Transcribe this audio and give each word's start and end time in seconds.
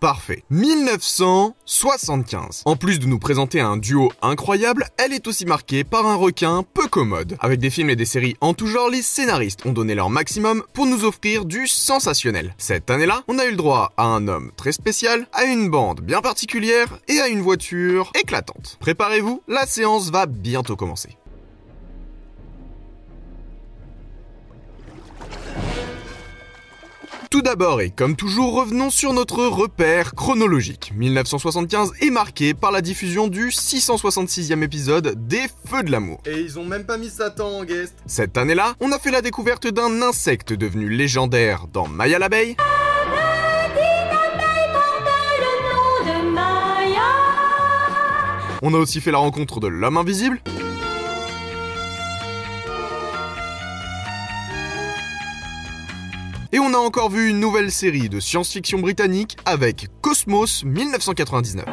Parfait. 0.00 0.42
1975. 0.50 2.64
En 2.66 2.76
plus 2.76 2.98
de 2.98 3.06
nous 3.06 3.18
présenter 3.18 3.60
un 3.60 3.78
duo 3.78 4.12
incroyable, 4.20 4.86
elle 4.98 5.14
est 5.14 5.26
aussi 5.26 5.46
marquée 5.46 5.84
par 5.84 6.06
un 6.06 6.16
requin 6.16 6.66
peu 6.74 6.86
commode. 6.86 7.38
Avec 7.40 7.60
des 7.60 7.70
films 7.70 7.88
et 7.88 7.96
des 7.96 8.04
séries 8.04 8.36
en 8.42 8.52
tout 8.52 8.66
genre, 8.66 8.90
les 8.90 9.00
scénaristes 9.00 9.64
ont 9.64 9.72
donné 9.72 9.94
leur 9.94 10.10
maximum 10.10 10.62
pour 10.74 10.84
nous 10.84 11.04
offrir 11.04 11.46
du 11.46 11.66
sensationnel. 11.66 12.54
Cette 12.58 12.90
année-là, 12.90 13.22
on 13.26 13.38
a 13.38 13.46
eu 13.46 13.52
le 13.52 13.56
droit 13.56 13.94
à 13.96 14.04
un 14.04 14.28
homme 14.28 14.52
très 14.56 14.72
spécial, 14.72 15.26
à 15.32 15.44
une 15.44 15.70
bande 15.70 16.02
bien 16.02 16.20
particulière 16.20 16.98
et 17.08 17.20
à 17.20 17.28
une 17.28 17.40
voiture 17.40 18.12
éclatante. 18.20 18.76
Préparez-vous, 18.80 19.40
la 19.48 19.64
séance 19.66 20.10
va 20.10 20.26
bientôt 20.26 20.76
commencer. 20.76 21.16
Tout 27.36 27.42
d'abord 27.42 27.82
et 27.82 27.90
comme 27.90 28.16
toujours, 28.16 28.54
revenons 28.54 28.88
sur 28.88 29.12
notre 29.12 29.44
repère 29.44 30.14
chronologique. 30.14 30.94
1975 30.96 31.92
est 32.00 32.08
marqué 32.08 32.54
par 32.54 32.72
la 32.72 32.80
diffusion 32.80 33.28
du 33.28 33.48
666e 33.48 34.62
épisode 34.62 35.28
des 35.28 35.42
Feux 35.66 35.82
de 35.82 35.90
l'amour. 35.90 36.22
Et 36.24 36.40
ils 36.40 36.58
ont 36.58 36.64
même 36.64 36.86
pas 36.86 36.96
mis 36.96 37.10
Satan 37.10 37.58
en 37.58 37.64
guest. 37.64 37.94
Cette 38.06 38.38
année-là, 38.38 38.74
on 38.80 38.90
a 38.90 38.98
fait 38.98 39.10
la 39.10 39.20
découverte 39.20 39.66
d'un 39.66 40.00
insecte 40.00 40.54
devenu 40.54 40.88
légendaire 40.88 41.66
dans 41.70 41.86
Maya 41.86 42.18
l'abeille. 42.18 42.56
On 48.62 48.72
a 48.72 48.78
aussi 48.78 49.02
fait 49.02 49.10
la 49.10 49.18
rencontre 49.18 49.60
de 49.60 49.66
l'homme 49.66 49.98
invisible. 49.98 50.40
On 56.66 56.74
a 56.74 56.78
encore 56.78 57.10
vu 57.10 57.28
une 57.30 57.38
nouvelle 57.38 57.70
série 57.70 58.08
de 58.08 58.18
science-fiction 58.18 58.80
britannique 58.80 59.36
avec 59.44 59.86
Cosmos 60.00 60.64
1999. 60.64 61.64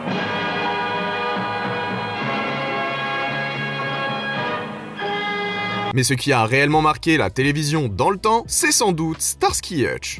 Mais 5.95 6.03
ce 6.03 6.13
qui 6.13 6.31
a 6.31 6.45
réellement 6.45 6.81
marqué 6.83 7.17
la 7.17 7.31
télévision 7.31 7.87
dans 7.87 8.11
le 8.11 8.17
temps, 8.17 8.43
c'est 8.47 8.71
sans 8.71 8.91
doute 8.91 9.21
Starsky 9.21 9.83
Hutch. 9.87 10.19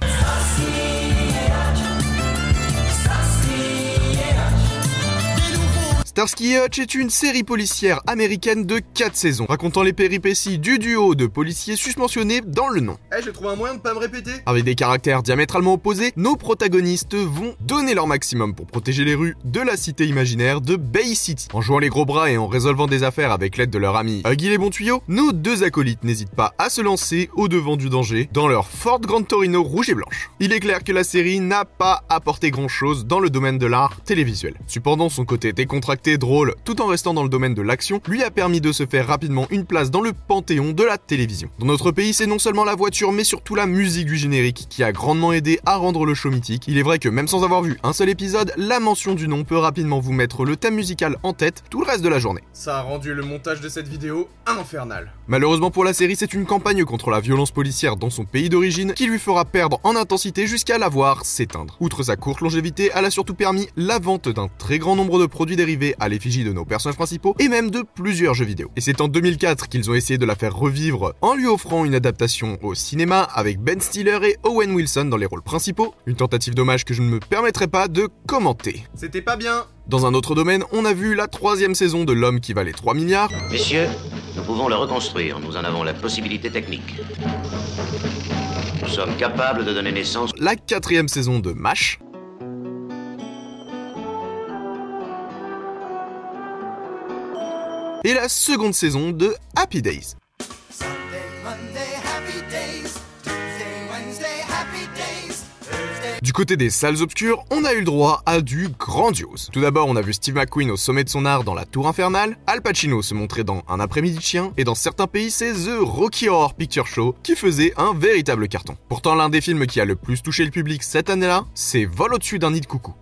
Hutch 6.24 6.80
est 6.80 6.96
une 6.96 7.10
série 7.10 7.44
policière 7.44 8.00
américaine 8.08 8.66
de 8.66 8.80
4 8.80 9.14
saisons, 9.14 9.46
racontant 9.46 9.84
les 9.84 9.92
péripéties 9.92 10.58
du 10.58 10.80
duo 10.80 11.16
de 11.16 11.28
policiers 11.28 11.76
susmentionnés 11.76 12.40
dans 12.40 12.70
le 12.70 12.80
nom. 12.80 12.98
Eh, 13.12 13.22
j'ai 13.22 13.34
trouvé 13.34 13.50
un 13.50 13.56
moyen 13.58 13.76
de 13.76 13.82
pas 13.82 13.94
me 13.94 14.00
répéter. 14.00 14.32
Avec 14.46 14.64
des 14.64 14.76
caractères 14.76 15.22
diamétralement 15.22 15.74
opposés, 15.74 16.14
nos 16.16 16.38
protagonistes 16.38 17.16
vont 17.16 17.56
donner 17.60 17.94
leur 17.94 18.08
maximum 18.08 18.56
pour 18.56 18.68
protéger 18.68 19.04
les 19.04 19.16
rues 19.16 19.36
de 19.44 19.60
la 19.60 19.76
cité 19.76 20.06
imaginaire 20.06 20.62
de 20.62 20.78
Bay 20.78 21.14
City. 21.14 21.50
En 21.52 21.60
jouant 21.60 21.80
les 21.80 21.90
gros 21.90 22.06
bras 22.06 22.32
et 22.32 22.38
en 22.38 22.48
résolvant 22.48 22.88
des 22.88 23.04
affaires 23.04 23.34
avec 23.34 23.58
l'aide 23.58 23.70
de 23.70 23.78
leur 23.78 23.98
ami 23.98 24.24
Huggy 24.26 24.48
les 24.48 24.58
bons 24.58 24.70
tuyaux, 24.70 25.04
nos 25.10 25.34
deux 25.34 25.64
acolytes 25.64 26.06
n'hésitent 26.06 26.36
pas 26.36 26.54
à 26.58 26.70
se 26.70 26.80
lancer 26.80 27.30
au 27.34 27.50
devant 27.50 27.76
du 27.76 27.90
danger 27.90 28.30
dans 28.32 28.48
leur 28.48 28.70
Ford 28.70 29.02
Grand 29.02 29.24
Torino 29.24 29.62
rouge 29.62 29.90
et 29.90 29.94
blanche. 29.94 30.30
Il 30.40 30.54
est 30.54 30.62
clair 30.62 30.86
que 30.86 30.94
la 30.94 31.04
série 31.04 31.42
n'a 31.42 31.66
pas 31.66 32.04
apporté 32.08 32.50
grand 32.50 32.70
chose 32.70 33.06
dans 33.06 33.20
le 33.20 33.30
domaine 33.30 33.58
de 33.58 33.66
l'art 33.66 34.00
télévisuel. 34.06 34.54
Cependant, 34.68 35.10
son 35.10 35.26
côté 35.26 35.52
décontracté 35.52 36.13
drôle 36.18 36.56
tout 36.64 36.82
en 36.82 36.88
restant 36.88 37.14
dans 37.14 37.24
le 37.24 37.30
domaine 37.30 37.54
de 37.54 37.62
l'action 37.62 38.02
lui 38.08 38.24
a 38.24 38.32
permis 38.32 38.62
de 38.62 38.72
se 38.72 38.86
faire 38.86 39.08
rapidement 39.08 39.48
une 39.50 39.66
place 39.66 39.92
dans 39.92 40.02
le 40.02 40.14
panthéon 40.14 40.72
de 40.72 40.84
la 40.84 40.98
télévision. 40.98 41.50
Dans 41.60 41.66
notre 41.66 41.92
pays, 41.92 42.14
c'est 42.14 42.26
non 42.26 42.40
seulement 42.40 42.66
la 42.66 42.76
voiture 42.76 43.12
mais 43.12 43.24
surtout 43.24 43.56
la 43.56 43.66
musique 43.66 44.08
du 44.08 44.18
générique 44.18 44.68
qui 44.70 44.84
a 44.84 44.92
grandement 44.92 45.34
aidé 45.34 45.60
à 45.66 45.78
rendre 45.78 46.06
le 46.06 46.14
show 46.14 46.30
mythique. 46.30 46.66
Il 46.68 46.78
est 46.78 46.84
vrai 46.84 47.00
que 47.00 47.10
même 47.10 47.28
sans 47.28 47.44
avoir 47.44 47.62
vu 47.62 47.78
un 47.84 47.94
seul 47.94 48.10
épisode, 48.10 48.54
la 48.58 48.80
mention 48.80 49.16
du 49.16 49.28
nom 49.28 49.44
peut 49.44 49.58
rapidement 49.58 50.00
vous 50.00 50.14
mettre 50.14 50.46
le 50.46 50.56
thème 50.56 50.76
musical 50.76 51.18
en 51.24 51.34
tête 51.34 51.64
tout 51.70 51.82
le 51.82 51.88
reste 51.88 52.04
de 52.04 52.10
la 52.10 52.20
journée. 52.20 52.42
Ça 52.54 52.80
a 52.80 52.82
rendu 52.82 53.14
le 53.14 53.24
montage 53.24 53.62
de 53.62 53.70
cette 53.70 53.88
vidéo 53.88 54.28
infernal. 54.46 55.14
Malheureusement 55.28 55.72
pour 55.72 55.84
la 55.84 55.94
série, 55.94 56.16
c'est 56.16 56.34
une 56.34 56.46
campagne 56.46 56.84
contre 56.86 57.10
la 57.10 57.20
violence 57.20 57.52
policière 57.52 57.96
dans 57.96 58.10
son 58.10 58.26
pays 58.26 58.50
d'origine 58.50 58.94
qui 58.94 59.08
lui 59.08 59.20
fera 59.20 59.46
perdre 59.46 59.80
en 59.84 59.96
intensité 59.96 60.48
jusqu'à 60.48 60.78
la 60.78 60.90
voir 60.90 61.26
s'éteindre. 61.26 61.78
Outre 61.80 62.04
sa 62.04 62.16
courte 62.16 62.42
longévité, 62.42 62.92
elle 62.94 63.06
a 63.06 63.12
surtout 63.12 63.34
permis 63.34 63.68
la 63.76 64.00
vente 64.00 64.30
d'un 64.30 64.50
très 64.58 64.80
grand 64.80 64.96
nombre 64.96 65.20
de 65.20 65.26
produits 65.26 65.56
dérivés 65.56 65.93
à 66.00 66.10
l'effigie 66.10 66.44
de 66.44 66.54
nos 66.54 66.66
personnages 66.66 66.96
principaux 66.96 67.36
et 67.40 67.48
même 67.48 67.72
de 67.72 67.84
plusieurs 67.96 68.34
jeux 68.34 68.46
vidéo. 68.46 68.72
Et 68.76 68.82
c'est 68.82 69.02
en 69.02 69.08
2004 69.08 69.70
qu'ils 69.70 69.90
ont 69.90 69.94
essayé 69.94 70.18
de 70.18 70.26
la 70.26 70.36
faire 70.36 70.56
revivre 70.56 71.14
en 71.22 71.36
lui 71.36 71.48
offrant 71.48 71.86
une 71.86 71.96
adaptation 71.96 72.58
au 72.62 72.76
cinéma 72.76 73.22
avec 73.22 73.60
Ben 73.60 73.80
Stiller 73.80 74.20
et 74.24 74.38
Owen 74.44 74.72
Wilson 74.72 75.06
dans 75.06 75.18
les 75.18 75.26
rôles 75.26 75.44
principaux, 75.44 75.94
une 76.06 76.16
tentative 76.16 76.56
d'hommage 76.56 76.86
que 76.86 76.94
je 76.94 77.02
ne 77.02 77.08
me 77.08 77.20
permettrai 77.20 77.68
pas 77.68 77.88
de 77.88 78.10
commenter. 78.28 78.84
C'était 78.96 79.22
pas 79.22 79.36
bien 79.36 79.66
dans 79.88 80.06
un 80.06 80.14
autre 80.14 80.34
domaine, 80.34 80.64
on 80.72 80.86
a 80.86 80.94
vu 80.94 81.14
la 81.14 81.28
troisième 81.28 81.76
saison 81.76 82.06
de 82.06 82.14
L'homme 82.14 82.40
qui 82.40 82.54
valait 82.54 82.72
3 82.72 82.94
milliards. 82.94 83.30
Messieurs, 83.52 83.88
nous 84.38 84.44
pouvons 84.44 84.70
le 84.70 84.76
reconstruire, 84.76 85.42
nous 85.42 85.58
en 85.58 85.64
avons 85.66 85.84
la 85.84 85.94
possibilité 85.94 86.50
technique. 86.50 87.02
Nous 88.82 88.88
sommes 88.88 89.16
capables 89.18 89.66
de 89.66 89.74
donner 89.74 89.92
naissance. 89.92 90.32
La 90.40 90.56
quatrième 90.56 91.10
saison 91.10 91.40
de 91.40 91.52
MASH. 91.52 92.00
Et 98.04 98.14
la 98.14 98.30
seconde 98.30 98.74
saison 98.74 99.12
de 99.12 99.34
Happy 99.56 99.82
Days. 99.82 100.16
Du 106.22 106.32
côté 106.32 106.56
des 106.56 106.70
salles 106.70 107.02
obscures, 107.02 107.44
on 107.52 107.66
a 107.66 107.74
eu 107.74 107.80
le 107.80 107.86
droit 107.86 108.24
à 108.26 108.40
du 108.40 108.70
grandiose. 108.70 109.50
Tout 109.52 109.60
d'abord, 109.60 109.88
on 109.88 109.96
a 109.98 110.02
vu 110.02 110.14
Steve 110.14 110.36
McQueen 110.36 110.72
au 110.72 110.78
sommet 110.78 111.04
de 111.04 111.10
son 111.10 111.26
art 111.26 111.44
dans 111.44 111.54
La 111.54 111.66
Tour 111.66 111.88
Infernale, 111.88 112.38
Al 112.48 112.62
Pacino 112.62 113.02
se 113.02 113.14
montrer 113.14 113.44
dans 113.44 113.62
Un 113.68 113.82
après-midi 113.82 114.18
de 114.18 114.24
chien, 114.24 114.54
et 114.58 114.64
dans 114.64 114.74
certains 114.74 115.06
pays, 115.06 115.30
c'est 115.30 115.52
The 115.52 115.80
Rocky 115.82 116.30
Horror 116.30 116.54
Picture 116.54 116.88
Show 116.88 117.14
qui 117.24 117.36
faisait 117.36 117.74
un 117.78 117.94
véritable 117.94 118.48
carton. 118.48 118.78
Pourtant, 118.88 119.16
l'un 119.16 119.30
des 119.30 119.42
films 119.42 119.68
qui 119.68 119.82
a 119.82 119.86
le 119.86 119.96
plus 119.96 120.24
touché 120.24 120.46
le 120.46 120.50
public 120.50 120.82
cette 120.82 121.10
année-là, 121.10 121.44
c'est 121.54 121.84
Vol 121.84 122.14
au-dessus 122.14 122.40
d'un 122.40 122.52
nid 122.52 122.62
de 122.62 122.68
coucou. 122.68 122.96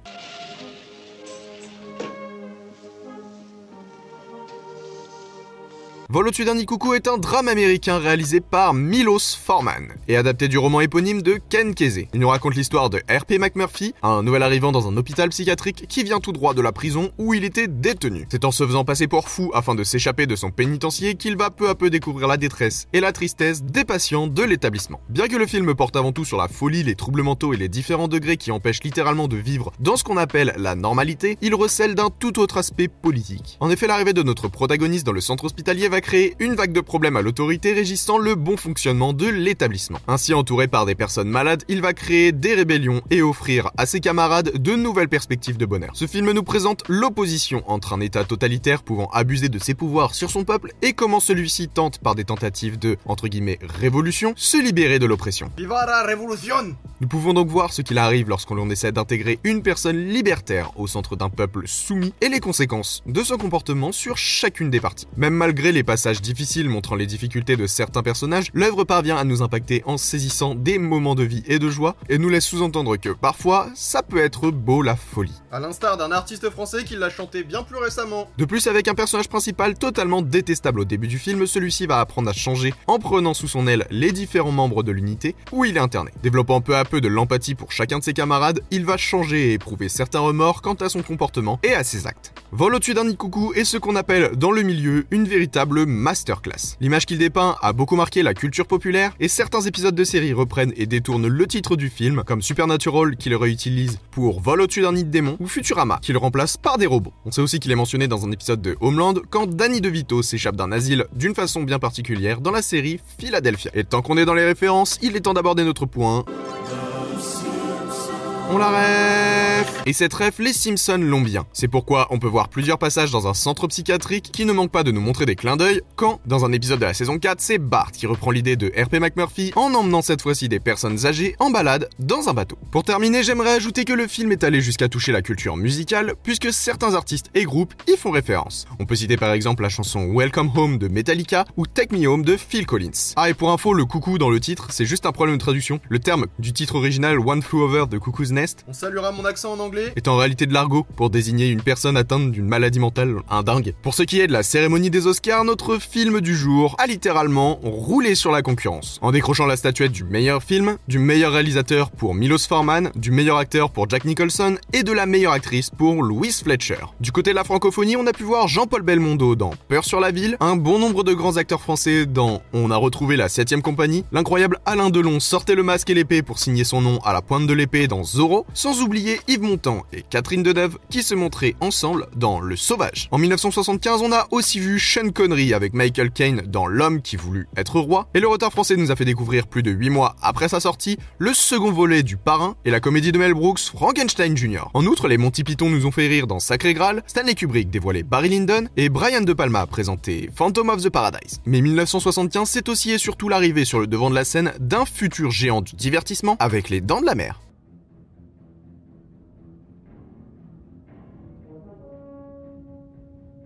Vol 6.12 6.28
au-dessus 6.28 6.44
d'un 6.44 6.62
coucou 6.66 6.94
est 6.94 7.08
un 7.08 7.18
drame 7.18 7.48
américain 7.48 7.98
réalisé 7.98 8.42
par 8.42 8.74
Milos 8.74 9.38
Forman 9.42 9.94
et 10.10 10.18
adapté 10.18 10.50
du 10.50 10.58
roman 10.58 10.82
éponyme 10.82 11.22
de 11.22 11.40
Ken 11.48 11.74
Kesey. 11.74 12.10
Il 12.14 12.20
nous 12.20 12.28
raconte 12.28 12.56
l'histoire 12.56 12.90
de 12.90 12.98
R.P. 13.10 13.40
McMurphy, 13.40 13.94
un 14.04 14.22
nouvel 14.22 14.44
arrivant 14.44 14.74
dans 14.74 14.90
un 14.90 14.98
hôpital 14.98 15.30
psychiatrique 15.30 15.86
qui 15.88 16.04
vient 16.04 16.20
tout 16.20 16.34
droit 16.34 16.54
de 16.54 16.62
la 16.62 16.74
prison 16.74 17.12
où 17.18 17.34
il 17.34 17.46
était 17.46 17.70
détenu. 17.70 18.28
C'est 18.30 18.44
en 18.44 18.52
se 18.52 18.68
faisant 18.68 18.84
passer 18.84 19.08
pour 19.08 19.30
fou 19.30 19.52
afin 19.54 19.74
de 19.74 19.86
s'échapper 19.86 20.26
de 20.26 20.36
son 20.36 20.52
pénitencier 20.52 21.16
qu'il 21.16 21.38
va 21.38 21.50
peu 21.50 21.70
à 21.70 21.76
peu 21.76 21.90
découvrir 21.90 22.28
la 22.28 22.36
détresse 22.36 22.90
et 22.92 23.00
la 23.00 23.14
tristesse 23.14 23.64
des 23.64 23.86
patients 23.86 24.28
de 24.28 24.44
l'établissement. 24.44 25.00
Bien 25.08 25.30
que 25.30 25.38
le 25.38 25.48
film 25.48 25.74
porte 25.76 25.96
avant 25.96 26.12
tout 26.12 26.26
sur 26.26 26.38
la 26.38 26.50
folie, 26.50 26.84
les 26.84 26.96
troubles 26.96 27.24
mentaux 27.24 27.54
et 27.54 27.58
les 27.58 27.70
différents 27.70 28.10
degrés 28.10 28.36
qui 28.36 28.52
empêchent 28.52 28.84
littéralement 28.84 29.30
de 29.30 29.38
vivre 29.38 29.72
dans 29.80 29.96
ce 29.96 30.04
qu'on 30.04 30.18
appelle 30.18 30.54
la 30.58 30.76
normalité, 30.76 31.38
il 31.42 31.56
recèle 31.56 31.96
d'un 31.96 32.10
tout 32.10 32.38
autre 32.38 32.58
aspect 32.58 32.90
politique. 32.90 33.56
En 33.62 33.70
effet, 33.70 33.88
l'arrivée 33.88 34.12
de 34.12 34.24
notre 34.24 34.50
protagoniste 34.50 35.06
dans 35.06 35.14
le 35.14 35.22
centre 35.22 35.46
hospitalier 35.46 35.88
va 35.88 36.01
créer 36.02 36.36
une 36.40 36.56
vague 36.56 36.74
de 36.74 36.82
problèmes 36.82 37.16
à 37.16 37.22
l'autorité 37.22 37.74
régissant 37.74 38.18
le 38.18 38.36
bon 38.36 38.58
fonctionnement 38.58 39.14
de 39.14 39.28
l'établissement. 39.28 40.00
Ainsi 40.08 40.34
entouré 40.34 40.68
par 40.68 40.86
des 40.86 40.96
personnes 40.96 41.30
malades, 41.30 41.64
il 41.68 41.82
va 41.82 41.94
créer 41.94 42.32
des 42.32 42.54
rébellions 42.54 43.02
et 43.10 43.22
offrir 43.22 43.72
à 43.78 43.86
ses 43.86 44.00
camarades 44.00 44.52
de 44.62 44.76
nouvelles 44.76 45.10
perspectives 45.10 45.58
de 45.58 45.66
bonheur. 45.66 45.92
Ce 45.94 46.08
film 46.08 46.32
nous 46.32 46.44
présente 46.44 46.84
l'opposition 46.88 47.64
entre 47.68 47.94
un 47.94 48.02
état 48.02 48.24
totalitaire 48.24 48.84
pouvant 48.84 49.10
abuser 49.14 49.50
de 49.50 49.60
ses 49.60 49.74
pouvoirs 49.74 50.16
sur 50.16 50.30
son 50.30 50.44
peuple 50.44 50.74
et 50.82 50.94
comment 50.94 51.20
celui-ci 51.20 51.70
tente 51.70 52.00
par 52.00 52.16
des 52.16 52.26
tentatives 52.26 52.78
de, 52.78 52.98
entre 53.06 53.28
guillemets, 53.28 53.60
révolution, 53.62 54.34
se 54.36 54.58
libérer 54.58 55.00
de 55.00 55.06
l'oppression. 55.06 55.52
Viva 55.58 55.86
la 55.86 56.04
révolution 56.04 56.76
Nous 57.00 57.08
pouvons 57.08 57.34
donc 57.34 57.48
voir 57.48 57.74
ce 57.74 57.82
qu'il 57.82 57.98
arrive 57.98 58.30
lorsqu'on 58.30 58.70
essaie 58.70 58.92
d'intégrer 58.92 59.40
une 59.44 59.62
personne 59.62 59.98
libertaire 59.98 60.72
au 60.80 60.88
centre 60.88 61.16
d'un 61.16 61.30
peuple 61.30 61.64
soumis 61.66 62.14
et 62.22 62.30
les 62.30 62.40
conséquences 62.40 63.04
de 63.06 63.24
son 63.24 63.38
comportement 63.38 63.92
sur 63.92 64.18
chacune 64.18 64.70
des 64.70 64.80
parties. 64.80 65.08
Même 65.18 65.34
malgré 65.34 65.72
les 65.72 65.84
passages 65.92 66.22
difficiles 66.22 66.70
montrant 66.70 66.96
les 66.96 67.06
difficultés 67.06 67.58
de 67.58 67.68
certains 67.68 68.02
personnages, 68.02 68.50
l'œuvre 68.54 68.86
parvient 68.86 69.18
à 69.18 69.26
nous 69.26 69.42
impacter 69.42 69.84
en 69.86 69.98
saisissant 69.98 70.56
des 70.56 70.78
moments 70.78 71.16
de 71.16 71.24
vie 71.24 71.44
et 71.48 71.60
de 71.60 71.70
joie 71.70 71.98
et 72.08 72.18
nous 72.18 72.30
laisse 72.30 72.46
sous-entendre 72.46 72.96
que 72.96 73.10
parfois, 73.10 73.68
ça 73.76 74.02
peut 74.02 74.24
être 74.24 74.52
beau 74.52 74.84
la 74.84 74.96
folie. 74.96 75.42
À 75.52 75.60
l'instar 75.60 75.98
d'un 75.98 76.14
artiste 76.14 76.50
français 76.50 76.86
qui 76.86 76.96
l'a 76.96 77.10
chanté 77.10 77.44
bien 77.44 77.64
plus 77.64 77.76
récemment. 77.76 78.30
De 78.38 78.46
plus, 78.46 78.68
avec 78.68 78.88
un 78.88 78.94
personnage 78.94 79.28
principal 79.28 79.78
totalement 79.78 80.22
détestable 80.22 80.80
au 80.80 80.86
début 80.86 81.10
du 81.10 81.20
film, 81.20 81.46
celui-ci 81.46 81.88
va 81.88 82.00
apprendre 82.00 82.30
à 82.30 82.34
changer 82.34 82.74
en 82.88 82.98
prenant 82.98 83.34
sous 83.34 83.50
son 83.50 83.68
aile 83.68 83.86
les 83.92 84.14
différents 84.14 84.54
membres 84.54 84.84
de 84.84 84.94
l'unité 84.94 85.36
où 85.52 85.66
il 85.66 85.76
est 85.76 85.82
interné. 85.82 86.12
Développant 86.24 86.62
peu 86.62 86.78
à 86.78 86.86
peu 86.86 87.02
de 87.02 87.10
l'empathie 87.10 87.54
pour 87.54 87.74
chacun 87.74 88.00
de 88.00 88.04
ses 88.06 88.14
camarades, 88.14 88.62
il 88.72 88.86
va 88.86 88.96
changer 88.96 89.50
et 89.50 89.54
éprouver 89.56 89.90
certains 89.90 90.22
remords 90.22 90.62
quant 90.62 90.76
à 90.76 90.88
son 90.88 91.02
comportement 91.02 91.60
et 91.64 91.74
à 91.74 91.84
ses 91.84 92.08
actes. 92.08 92.34
Vol 92.54 92.76
au-dessus 92.76 92.94
d'un 92.94 93.04
nid 93.04 93.18
coucou 93.18 93.52
est 93.56 93.66
ce 93.66 93.76
qu'on 93.76 93.98
appelle 93.98 94.38
dans 94.38 94.52
le 94.52 94.62
milieu 94.62 95.06
une 95.12 95.26
véritable 95.26 95.81
masterclass. 95.86 96.78
L'image 96.80 97.06
qu'il 97.06 97.18
dépeint 97.18 97.58
a 97.62 97.74
beaucoup 97.74 97.96
marqué 97.96 98.24
la 98.24 98.34
culture 98.34 98.68
populaire 98.68 99.14
et 99.20 99.28
certains 99.28 99.62
épisodes 99.62 99.96
de 99.96 100.04
série 100.04 100.34
reprennent 100.34 100.74
et 100.76 100.86
détournent 100.86 101.28
le 101.28 101.48
titre 101.48 101.76
du 101.76 101.90
film, 101.90 102.24
comme 102.26 102.42
Supernatural 102.42 103.16
qui 103.18 103.30
le 103.30 103.38
réutilise 103.38 104.00
pour 104.12 104.42
Vol 104.42 104.62
au-dessus 104.62 104.82
d'un 104.82 104.94
nid 104.94 105.04
de 105.04 105.10
démon 105.10 105.38
ou 105.40 105.48
Futurama 105.48 106.00
qui 106.02 106.12
le 106.12 106.18
remplace 106.18 106.58
par 106.58 106.78
des 106.78 106.86
robots. 106.86 107.14
On 107.26 107.32
sait 107.32 107.42
aussi 107.42 107.60
qu'il 107.60 107.72
est 107.72 107.76
mentionné 107.76 108.08
dans 108.08 108.26
un 108.26 108.32
épisode 108.32 108.62
de 108.62 108.78
Homeland 108.82 109.16
quand 109.30 109.48
Danny 109.48 109.82
DeVito 109.82 110.22
s'échappe 110.22 110.56
d'un 110.56 110.72
asile 110.72 111.06
d'une 111.14 111.36
façon 111.36 111.64
bien 111.64 111.80
particulière 111.80 112.42
dans 112.42 112.52
la 112.52 112.62
série 112.62 113.00
Philadelphia. 113.18 113.72
Et 113.74 113.84
tant 113.84 114.02
qu'on 114.02 114.18
est 114.18 114.26
dans 114.26 114.34
les 114.34 114.46
références, 114.46 114.98
il 115.02 115.16
est 115.16 115.22
temps 115.22 115.34
d'aborder 115.34 115.64
notre 115.64 115.86
point. 115.86 116.26
On 118.54 118.58
la 118.58 118.68
ref 118.68 119.82
Et 119.86 119.94
cette 119.94 120.14
ref, 120.14 120.40
les 120.40 120.52
Simpsons 120.52 120.98
l'ont 120.98 121.22
bien. 121.22 121.46
C'est 121.54 121.70
pourquoi 121.70 122.08
on 122.10 122.20
peut 122.20 122.28
voir 122.28 122.50
plusieurs 122.50 122.78
passages 122.78 123.10
dans 123.10 123.26
un 123.26 123.34
centre 123.34 123.66
psychiatrique 123.68 124.30
qui 124.34 124.44
ne 124.44 124.52
manque 124.52 124.72
pas 124.72 124.84
de 124.84 124.92
nous 124.92 125.00
montrer 125.00 125.26
des 125.26 125.38
clins 125.38 125.56
d'œil, 125.56 125.80
quand, 125.96 126.20
dans 126.26 126.44
un 126.44 126.52
épisode 126.52 126.80
de 126.80 126.86
la 126.86 126.94
saison 126.94 127.18
4, 127.18 127.40
c'est 127.40 127.60
Bart 127.60 127.94
qui 127.94 128.08
reprend 128.08 128.30
l'idée 128.30 128.58
de 128.58 128.68
RP 128.68 128.96
McMurphy 128.96 129.54
en 129.56 129.74
emmenant 129.74 130.02
cette 130.02 130.22
fois-ci 130.22 130.50
des 130.50 130.60
personnes 130.60 131.06
âgées 131.06 131.38
en 131.40 131.50
balade 131.50 131.88
dans 132.00 132.28
un 132.28 132.34
bateau. 132.34 132.58
Pour 132.72 132.84
terminer, 132.84 133.24
j'aimerais 133.24 133.54
ajouter 133.54 133.86
que 133.86 133.94
le 133.94 134.06
film 134.06 134.34
est 134.34 134.44
allé 134.44 134.60
jusqu'à 134.60 134.90
toucher 134.90 135.14
la 135.14 135.22
culture 135.22 135.56
musicale, 135.56 136.16
puisque 136.22 136.52
certains 136.52 136.94
artistes 136.94 137.28
et 137.34 137.46
groupes 137.46 137.74
y 137.88 137.96
font 137.96 138.12
référence. 138.12 138.68
On 138.80 138.86
peut 138.86 138.96
citer 138.96 139.16
par 139.16 139.32
exemple 139.32 139.64
la 139.64 139.70
chanson 139.70 140.12
Welcome 140.14 140.52
Home 140.58 140.78
de 140.78 140.90
Metallica 140.90 141.46
ou 141.56 141.68
Take 141.68 141.96
Me 141.96 142.06
Home 142.06 142.26
de 142.26 142.36
Phil 142.36 142.66
Collins. 142.66 143.14
Ah 143.16 143.30
et 143.30 143.34
pour 143.34 143.50
info, 143.50 143.74
le 143.74 143.86
coucou 143.86 144.18
dans 144.18 144.30
le 144.30 144.42
titre, 144.42 144.68
c'est 144.72 144.86
juste 144.86 145.06
un 145.06 145.14
problème 145.14 145.38
de 145.38 145.42
traduction. 145.42 145.80
Le 145.88 146.00
terme 146.00 146.26
du 146.38 146.52
titre 146.52 146.76
original 146.76 147.18
One 147.18 147.42
Flew 147.42 147.62
Over 147.62 147.86
de 147.90 147.98
Cuckoo's 147.98 148.32
Nest 148.32 148.41
On 148.68 148.74
saluera 148.74 149.12
mon 149.12 149.26
accent 149.26 149.54
en 149.54 149.60
anglais. 149.60 149.94
est 149.96 150.08
en 150.08 150.18
réalité 150.18 150.46
de 150.46 150.54
l'argot 150.54 150.86
pour 150.96 151.10
désigner 151.10 151.50
une 151.50 151.62
personne 151.62 151.96
atteinte 151.96 152.32
d'une 152.32 152.48
maladie 152.48 152.80
mentale, 152.80 153.18
un 153.30 153.44
dingue. 153.44 153.76
Pour 153.84 153.94
ce 153.94 154.04
qui 154.04 154.20
est 154.20 154.28
de 154.28 154.34
la 154.34 154.42
cérémonie 154.42 154.90
des 154.90 155.06
Oscars, 155.06 155.44
notre 155.44 155.78
film 155.78 156.22
du 156.22 156.36
jour 156.36 156.76
a 156.80 156.88
littéralement 156.88 157.60
roulé 157.62 158.16
sur 158.16 158.32
la 158.32 158.42
concurrence, 158.42 158.98
en 159.02 159.12
décrochant 159.12 159.46
la 159.46 159.58
statuette 159.58 159.92
du 159.92 160.04
meilleur 160.04 160.42
film, 160.42 160.78
du 160.88 160.98
meilleur 160.98 161.34
réalisateur 161.34 161.92
pour 161.92 162.16
Milos 162.16 162.48
Forman, 162.48 162.90
du 162.96 163.12
meilleur 163.12 163.38
acteur 163.38 163.70
pour 163.70 163.88
Jack 163.90 164.06
Nicholson 164.06 164.58
et 164.74 164.82
de 164.82 164.92
la 164.92 165.06
meilleure 165.06 165.34
actrice 165.34 165.70
pour 165.70 166.02
Louise 166.02 166.42
Fletcher. 166.42 166.80
Du 167.00 167.12
côté 167.12 167.32
de 167.32 167.36
la 167.36 167.44
francophonie, 167.44 167.96
on 167.96 168.08
a 168.08 168.14
pu 168.14 168.24
voir 168.24 168.48
Jean-Paul 168.48 168.82
Belmondo 168.82 169.36
dans 169.36 169.52
Peur 169.68 169.86
sur 169.86 170.00
la 170.00 170.10
ville, 170.10 170.38
un 170.40 170.56
bon 170.56 170.80
nombre 170.80 171.04
de 171.04 171.14
grands 171.14 171.38
acteurs 171.38 171.62
français 171.62 172.06
dans 172.08 172.42
On 172.54 172.72
a 172.72 172.78
retrouvé 172.78 173.18
la 173.18 173.28
7ème 173.28 173.62
compagnie, 173.62 174.04
l'incroyable 174.12 174.60
Alain 174.66 174.90
Delon 174.90 175.20
sortait 175.20 175.56
le 175.56 175.64
masque 175.64 175.92
et 175.92 175.94
l'épée 175.94 176.24
pour 176.24 176.40
signer 176.40 176.64
son 176.64 176.82
nom 176.82 177.00
à 177.04 177.14
la 177.14 177.22
pointe 177.22 177.46
de 177.46 177.54
l'épée 177.54 177.88
dans 177.88 178.04
Zorro, 178.04 178.31
sans 178.54 178.82
oublier 178.82 179.20
Yves 179.28 179.42
Montand 179.42 179.84
et 179.94 180.04
Catherine 180.10 180.44
Deneuve 180.44 180.78
qui 180.90 181.04
se 181.04 181.16
montraient 181.16 181.56
ensemble 181.60 182.08
dans 182.16 182.40
Le 182.40 182.56
Sauvage. 182.56 183.08
En 183.12 183.18
1975, 183.18 184.02
on 184.02 184.12
a 184.12 184.28
aussi 184.32 184.60
vu 184.60 184.80
Sean 184.80 185.10
Connery 185.10 185.54
avec 185.54 185.74
Michael 185.74 186.12
Caine 186.12 186.44
dans 186.48 186.68
L'homme 186.68 187.02
qui 187.02 187.16
voulut 187.16 187.48
être 187.58 187.80
roi, 187.80 188.08
et 188.14 188.20
le 188.20 188.28
retard 188.28 188.52
français 188.52 188.76
nous 188.76 188.92
a 188.92 188.96
fait 188.96 189.06
découvrir 189.06 189.48
plus 189.48 189.64
de 189.64 189.72
8 189.72 189.90
mois 189.90 190.16
après 190.22 190.50
sa 190.50 190.60
sortie 190.60 190.98
le 191.18 191.34
second 191.34 191.72
volet 191.72 192.04
du 192.04 192.18
Parrain 192.18 192.56
et 192.66 192.72
la 192.72 192.80
comédie 192.80 193.12
de 193.12 193.18
Mel 193.18 193.34
Brooks 193.34 193.60
Frankenstein 193.60 194.36
Jr. 194.36 194.70
En 194.74 194.86
outre, 194.86 195.08
les 195.08 195.18
Monty 195.18 195.44
Python 195.44 195.70
nous 195.70 195.86
ont 195.86 195.92
fait 195.92 196.08
rire 196.08 196.28
dans 196.28 196.40
Sacré 196.40 196.74
Graal, 196.74 197.04
Stanley 197.08 197.36
Kubrick 197.36 197.70
dévoilait 197.70 198.04
Barry 198.04 198.30
Lyndon 198.30 198.68
et 198.78 198.90
Brian 198.90 199.22
De 199.22 199.34
Palma 199.34 199.66
présentait 199.68 200.30
Phantom 200.36 200.70
of 200.70 200.84
the 200.84 200.90
Paradise. 200.90 201.42
Mais 201.46 201.62
1975, 201.62 202.50
c'est 202.50 202.70
aussi 202.70 202.92
et 202.92 202.98
surtout 202.98 203.30
l'arrivée 203.30 203.66
sur 203.66 203.80
le 203.80 203.88
devant 203.88 204.10
de 204.10 204.16
la 204.16 204.26
scène 204.26 204.54
d'un 204.60 204.86
futur 204.86 205.32
géant 205.32 205.62
du 205.62 205.76
divertissement 205.76 206.38
avec 206.40 206.70
les 206.70 206.82
Dents 206.82 207.02
de 207.02 207.06
la 207.06 207.16
Mer. 207.16 207.40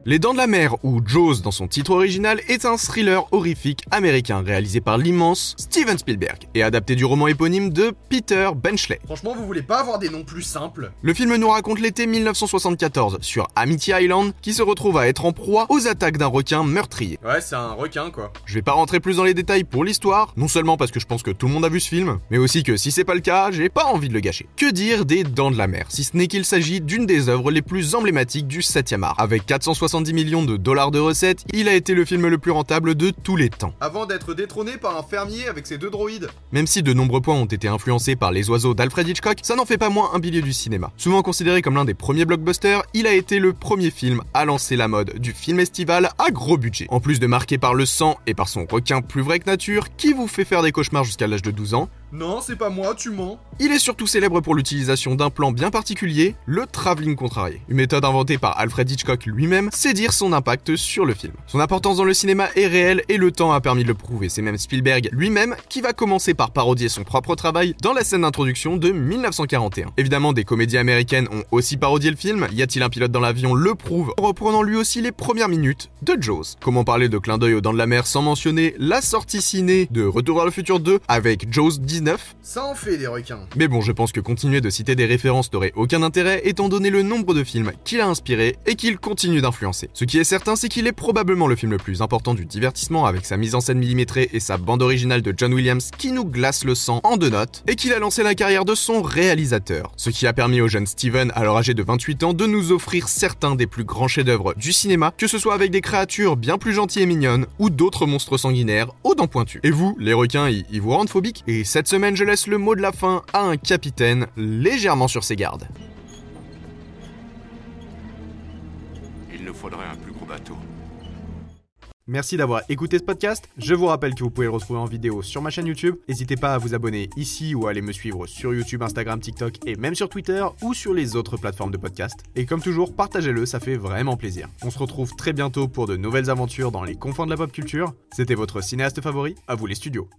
Les 0.08 0.20
Dents 0.20 0.34
de 0.34 0.38
la 0.38 0.46
Mer, 0.46 0.76
ou 0.84 1.02
Jaws 1.04 1.42
dans 1.44 1.50
son 1.50 1.68
titre 1.68 1.90
original, 1.90 2.40
est 2.48 2.66
un 2.66 2.78
thriller 2.78 3.26
horrifique 3.32 3.84
américain 3.90 4.44
réalisé 4.46 4.80
par 4.80 5.00
l'immense 5.00 5.56
Steven 5.58 5.98
Spielberg 5.98 6.48
et 6.54 6.62
adapté 6.62 6.96
du 6.96 7.06
roman 7.06 7.26
éponyme 7.26 7.72
de 7.72 7.92
Peter 8.08 8.50
Benchley. 8.56 9.00
Franchement, 9.06 9.34
vous 9.36 9.48
voulez 9.48 9.64
pas 9.64 9.80
avoir 9.80 9.98
des 9.98 10.10
noms 10.10 10.24
plus 10.24 10.44
simples? 10.44 10.92
Le 11.02 11.14
film 11.16 11.36
nous 11.38 11.50
raconte 11.50 11.80
l'été 11.80 12.06
1974 12.06 13.18
sur 13.22 13.48
Amity 13.56 13.94
Island 14.00 14.34
qui 14.44 14.54
se 14.54 14.62
retrouve 14.62 15.00
à 15.00 15.08
être 15.08 15.26
en 15.26 15.32
proie 15.32 15.66
aux 15.70 15.88
attaques 15.88 16.20
d'un 16.20 16.28
requin 16.28 16.64
meurtrier. 16.64 17.18
Ouais, 17.26 17.42
c'est 17.42 17.56
un 17.56 17.72
requin 17.72 18.12
quoi. 18.12 18.32
Je 18.46 18.54
vais 18.54 18.62
pas 18.62 18.74
rentrer 18.74 19.00
plus 19.00 19.18
dans 19.18 19.24
les 19.24 19.34
détails 19.34 19.64
pour 19.64 19.84
l'histoire, 19.84 20.36
non 20.38 20.48
seulement 20.48 20.78
parce 20.78 20.92
que 20.92 21.00
je 21.00 21.08
pense 21.08 21.24
que 21.24 21.32
tout 21.32 21.48
le 21.48 21.54
monde 21.54 21.66
a 21.66 21.70
vu 21.70 21.80
ce 21.80 21.90
film, 21.90 22.20
mais 22.30 22.38
aussi 22.38 22.62
que 22.62 22.78
si 22.78 22.92
c'est 22.92 23.06
pas 23.06 23.16
le 23.16 23.22
cas, 23.22 23.50
j'ai 23.50 23.70
pas 23.70 23.86
envie 23.86 24.10
de 24.10 24.14
le 24.14 24.20
gâcher. 24.20 24.48
Que 24.56 24.70
dire 24.70 25.04
des 25.04 25.24
Dents 25.24 25.50
de 25.50 25.58
la 25.58 25.66
Mer, 25.66 25.88
si 25.90 26.04
ce 26.04 26.16
n'est 26.16 26.28
qu'il 26.28 26.46
s'agit 26.46 26.80
d'une 26.80 27.08
des 27.08 27.28
œuvres 27.28 27.50
les 27.50 27.64
plus 27.64 27.96
emblématiques 27.96 28.46
du 28.46 28.60
7e 28.60 29.02
art. 29.02 29.16
Avec 29.18 29.48
460 29.48 29.95
70 29.96 30.14
millions 30.14 30.44
de 30.44 30.58
dollars 30.58 30.92
de 30.92 31.00
recettes, 31.00 31.46
il 31.54 31.70
a 31.70 31.74
été 31.74 31.94
le 31.94 32.04
film 32.04 32.28
le 32.28 32.38
plus 32.38 32.52
rentable 32.52 32.96
de 32.96 33.12
tous 33.12 33.38
les 33.38 33.50
temps. 33.50 33.74
Avant 33.80 34.06
d'être 34.06 34.34
détrôné 34.34 34.74
par 34.74 34.98
un 34.98 35.04
fermier 35.04 35.48
avec 35.48 35.66
ses 35.66 35.78
deux 35.78 35.90
droïdes. 35.90 36.28
Même 36.52 36.68
si 36.68 36.84
de 36.84 36.92
nombreux 36.92 37.22
points 37.22 37.36
ont 37.36 37.46
été 37.46 37.70
influencés 37.70 38.18
par 38.18 38.34
les 38.34 38.50
oiseaux 38.50 38.74
d'Alfred 38.74 39.08
Hitchcock, 39.08 39.38
ça 39.42 39.56
n'en 39.56 39.64
fait 39.64 39.78
pas 39.78 39.88
moins 39.88 40.10
un 40.14 40.20
pilier 40.20 40.42
du 40.42 40.52
cinéma. 40.52 40.92
Souvent 40.98 41.22
considéré 41.22 41.62
comme 41.62 41.76
l'un 41.76 41.86
des 41.86 41.94
premiers 41.94 42.26
blockbusters, 42.26 42.84
il 42.94 43.08
a 43.08 43.14
été 43.14 43.40
le 43.40 43.54
premier 43.54 43.90
film 43.90 44.22
à 44.34 44.44
lancer 44.44 44.76
la 44.76 44.90
mode 44.90 45.18
du 45.18 45.32
film 45.32 45.62
estival 45.62 46.10
à 46.18 46.30
gros 46.30 46.58
budget. 46.58 46.88
En 46.90 47.00
plus 47.00 47.22
de 47.22 47.28
marqué 47.28 47.58
par 47.58 47.74
le 47.74 47.86
sang 47.86 48.18
et 48.28 48.34
par 48.34 48.50
son 48.50 48.66
requin 48.70 49.02
plus 49.02 49.22
vrai 49.22 49.40
que 49.40 49.50
nature, 49.50 49.96
qui 49.96 50.12
vous 50.12 50.28
fait 50.28 50.44
faire 50.44 50.62
des 50.62 50.74
cauchemars 50.74 51.06
jusqu'à 51.06 51.28
l'âge 51.28 51.42
de 51.42 51.52
12 51.52 51.74
ans, 51.74 51.90
Non, 52.16 52.40
c'est 52.40 52.56
pas 52.56 52.70
moi, 52.70 52.96
tu 52.96 53.10
mens. 53.10 53.38
il 53.60 53.74
est 53.74 53.80
surtout 53.80 54.08
célèbre 54.08 54.40
pour 54.40 54.56
l'utilisation 54.56 55.16
d'un 55.16 55.30
plan 55.30 55.52
bien 55.52 55.70
particulier, 55.70 56.34
le 56.46 56.66
travelling 56.66 57.18
contrarié. 57.18 57.60
Une 57.68 57.76
méthode 57.76 58.06
inventée 58.06 58.38
par 58.38 58.58
Alfred 58.58 58.90
Hitchcock 58.90 59.26
lui-même, 59.26 59.70
c'est 59.74 59.92
dire 59.92 60.14
son 60.14 60.32
impact 60.32 60.78
sur 60.78 61.04
le 61.06 61.14
film. 61.14 61.34
Son 61.46 61.60
importance 61.60 61.98
dans 61.98 62.06
le 62.06 62.14
cinéma 62.14 62.48
est 62.56 62.68
réelle 62.68 63.04
et 63.10 63.18
le 63.18 63.34
temps 63.34 63.52
a 63.52 63.60
permis 63.60 63.84
de 63.84 63.90
le 63.90 63.96
prouver. 63.96 64.30
C'est 64.30 64.42
même 64.42 64.58
Spielberg 64.58 65.10
lui-même 65.12 65.58
qui 65.68 65.82
va 65.82 65.92
commencer 65.92 66.34
par 66.34 66.52
parodier 66.52 66.88
son 66.88 67.04
propre 67.04 67.36
travail 67.36 67.76
dans 67.82 67.92
la 67.92 68.06
scène 68.06 68.22
d'introduction 68.22 68.78
de 68.78 68.92
1941. 68.92 69.92
Évidemment, 69.98 70.32
des 70.32 70.46
comédies 70.46 70.78
américaines 70.78 71.28
ont 71.34 71.44
aussi 71.52 71.76
parodié 71.76 72.12
le 72.12 72.18
film. 72.18 72.48
Y 72.54 72.62
a-t-il 72.62 72.82
un 72.82 72.90
pilote 72.90 73.12
dans 73.12 73.20
l'avion 73.20 73.54
le 73.54 73.76
prouve, 73.76 74.14
en 74.18 74.22
reprenant 74.22 74.62
lui 74.62 74.78
aussi 74.78 75.02
les 75.02 75.12
premières 75.12 75.50
minutes 75.50 75.90
de 76.02 76.16
Jaws. 76.18 76.56
Comment 76.62 76.86
parler 76.86 77.10
de 77.10 77.18
clin 77.18 77.38
d'œil 77.38 77.56
aux 77.56 77.62
dents 77.62 77.74
de 77.74 77.78
la 77.78 77.88
mer 77.88 78.08
sans 78.08 78.22
mentionner 78.22 78.74
la 78.78 79.02
sortie 79.02 79.42
ciné 79.42 79.90
de 79.92 80.06
Retour 80.06 80.38
vers 80.38 80.46
le 80.46 80.52
futur 80.52 80.80
2 80.80 81.00
avec 81.10 81.52
Jaws 81.52 81.78
19 81.80 82.05
Ça 82.42 82.64
en 82.66 82.76
fait 82.76 82.98
des 82.98 83.08
requins. 83.08 83.48
mais 83.56 83.68
bon, 83.68 83.82
je 83.82 83.92
pense 83.92 84.12
que 84.12 84.20
continuer 84.20 84.62
de 84.62 84.70
citer 84.70 84.96
des 84.96 85.06
références 85.06 85.52
n'aurait 85.52 85.74
aucun 85.76 86.04
intérêt 86.04 86.42
étant 86.46 86.70
donné 86.70 86.90
le 86.90 87.02
nombre 87.02 87.34
de 87.34 87.44
films 87.44 87.72
qu'il 87.84 88.02
a 88.02 88.08
inspiré 88.08 88.58
et 88.66 88.76
qu'il 88.76 88.98
continue 88.98 89.42
d'influencer. 89.42 89.90
Ce 89.94 90.06
qui 90.06 90.20
est 90.20 90.24
certain, 90.24 90.56
c'est 90.56 90.70
qu'il 90.70 90.88
est 90.88 90.92
probablement 90.92 91.48
le 91.48 91.56
film 91.56 91.72
le 91.72 91.78
plus 91.78 92.02
important 92.02 92.34
du 92.34 92.46
divertissement 92.46 93.06
avec 93.06 93.26
sa 93.26 93.38
mise 93.38 93.56
en 93.56 93.62
scène 93.62 93.80
millimétrée 93.80 94.30
et 94.34 94.40
sa 94.40 94.58
bande 94.58 94.82
originale 94.82 95.22
de 95.22 95.34
John 95.36 95.54
Williams 95.54 95.92
qui 95.98 96.12
nous 96.12 96.26
glace 96.26 96.64
le 96.64 96.76
sang 96.76 97.00
en 97.04 97.18
deux 97.18 97.30
notes 97.30 97.64
et 97.68 97.76
qu'il 97.76 97.94
a 97.94 98.00
lancé 98.00 98.24
la 98.24 98.36
carrière 98.36 98.66
de 98.66 98.76
son 98.76 99.02
réalisateur. 99.02 99.92
Ce 99.98 100.10
qui 100.10 100.28
a 100.28 100.34
permis 100.34 100.62
au 100.62 100.68
jeune 100.68 100.88
Steven, 100.88 101.32
alors 101.36 101.58
âgé 101.58 101.74
de 101.74 101.84
28 101.84 102.24
ans, 102.24 102.34
de 102.34 102.46
nous 102.46 102.72
offrir 102.72 103.08
certains 103.08 103.56
des 103.56 103.68
plus 103.68 103.84
grands 103.84 104.08
chefs-d'œuvre 104.08 104.54
du 104.56 104.74
cinéma, 104.74 105.14
que 105.18 105.28
ce 105.28 105.40
soit 105.40 105.54
avec 105.54 105.72
des 105.72 105.82
créatures 105.82 106.38
bien 106.38 106.58
plus 106.58 106.74
gentilles 106.74 107.04
et 107.04 107.08
mignonnes 107.08 107.46
ou 107.60 107.70
d'autres 107.70 108.06
monstres 108.06 108.38
sanguinaires 108.38 108.92
aux 109.04 109.16
dents 109.16 109.28
pointues. 109.28 109.60
Et 109.64 109.72
vous, 109.72 109.96
les 110.00 110.14
requins, 110.14 110.50
ils 110.50 110.82
vous 110.82 110.92
rendent 110.92 111.10
phobiques? 111.10 111.44
Et 111.48 111.64
cette 111.86 111.92
semaine, 111.92 112.16
je 112.16 112.24
laisse 112.24 112.48
le 112.48 112.58
mot 112.58 112.74
de 112.74 112.82
la 112.82 112.92
fin 112.92 113.22
à 113.32 113.42
un 113.42 113.58
capitaine 113.58 114.26
légèrement 114.38 115.08
sur 115.08 115.24
ses 115.24 115.36
gardes. 115.36 115.68
Il 119.32 119.46
nous 119.46 119.54
faudrait 119.54 119.86
un 119.86 119.96
plus 119.96 120.12
gros 120.12 120.26
bateau. 120.26 120.56
Merci 122.08 122.38
d'avoir 122.38 122.64
écouté 122.70 122.98
ce 122.98 123.04
podcast. 123.04 123.48
Je 123.60 123.76
vous 123.76 123.86
rappelle 123.86 124.16
que 124.16 124.24
vous 124.24 124.32
pouvez 124.32 124.48
le 124.48 124.52
retrouver 124.52 124.80
en 124.80 124.86
vidéo 124.86 125.22
sur 125.22 125.44
ma 125.44 125.52
chaîne 125.52 125.68
YouTube. 125.68 125.98
N'hésitez 126.10 126.38
pas 126.38 126.56
à 126.56 126.58
vous 126.58 126.74
abonner 126.74 127.08
ici 127.18 127.54
ou 127.54 127.68
à 127.68 127.70
aller 127.70 127.84
me 127.84 127.92
suivre 127.92 128.26
sur 128.26 128.52
YouTube, 128.52 128.82
Instagram, 128.82 129.20
TikTok 129.20 129.54
et 129.68 129.76
même 129.76 129.94
sur 129.94 130.10
Twitter 130.10 130.44
ou 130.64 130.74
sur 130.74 130.92
les 130.92 131.16
autres 131.16 131.38
plateformes 131.38 131.72
de 131.72 131.78
podcast. 131.78 132.24
Et 132.36 132.48
comme 132.48 132.64
toujours, 132.64 132.96
partagez-le, 132.96 133.46
ça 133.46 133.60
fait 133.60 133.78
vraiment 133.78 134.18
plaisir. 134.18 134.50
On 134.64 134.72
se 134.72 134.80
retrouve 134.80 135.16
très 135.16 135.34
bientôt 135.34 135.68
pour 135.68 135.86
de 135.86 135.98
nouvelles 135.98 136.32
aventures 136.32 136.72
dans 136.72 136.84
les 136.84 136.96
confins 136.96 137.26
de 137.26 137.32
la 137.32 137.38
pop 137.38 137.52
culture. 137.52 137.94
C'était 138.12 138.34
votre 138.34 138.62
cinéaste 138.62 139.02
favori, 139.02 139.36
à 139.48 139.54
vous 139.54 139.68
les 139.68 139.76
studios. 139.76 140.10